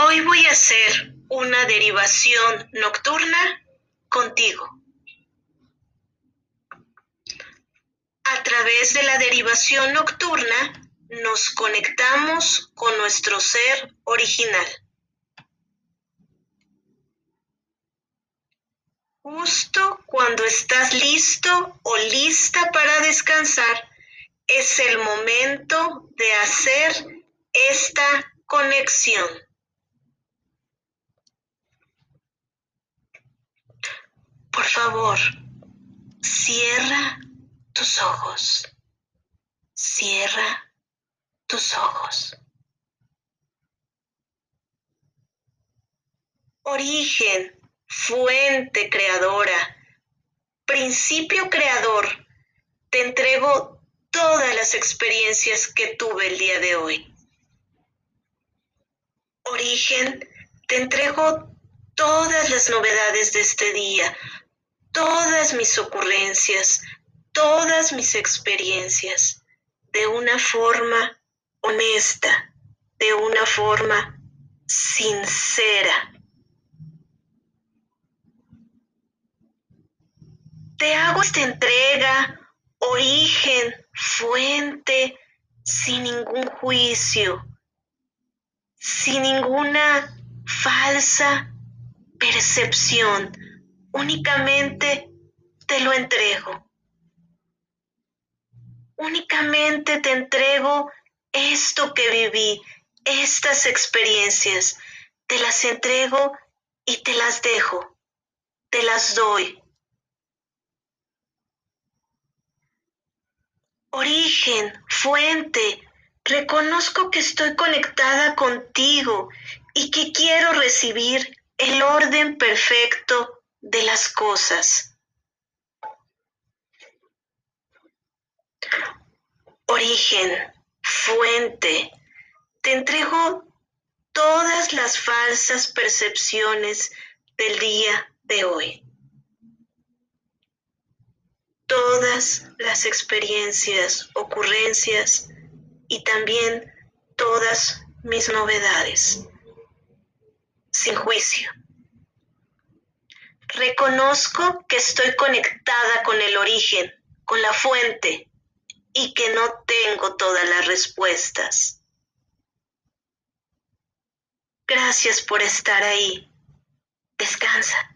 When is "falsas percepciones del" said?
134.98-137.58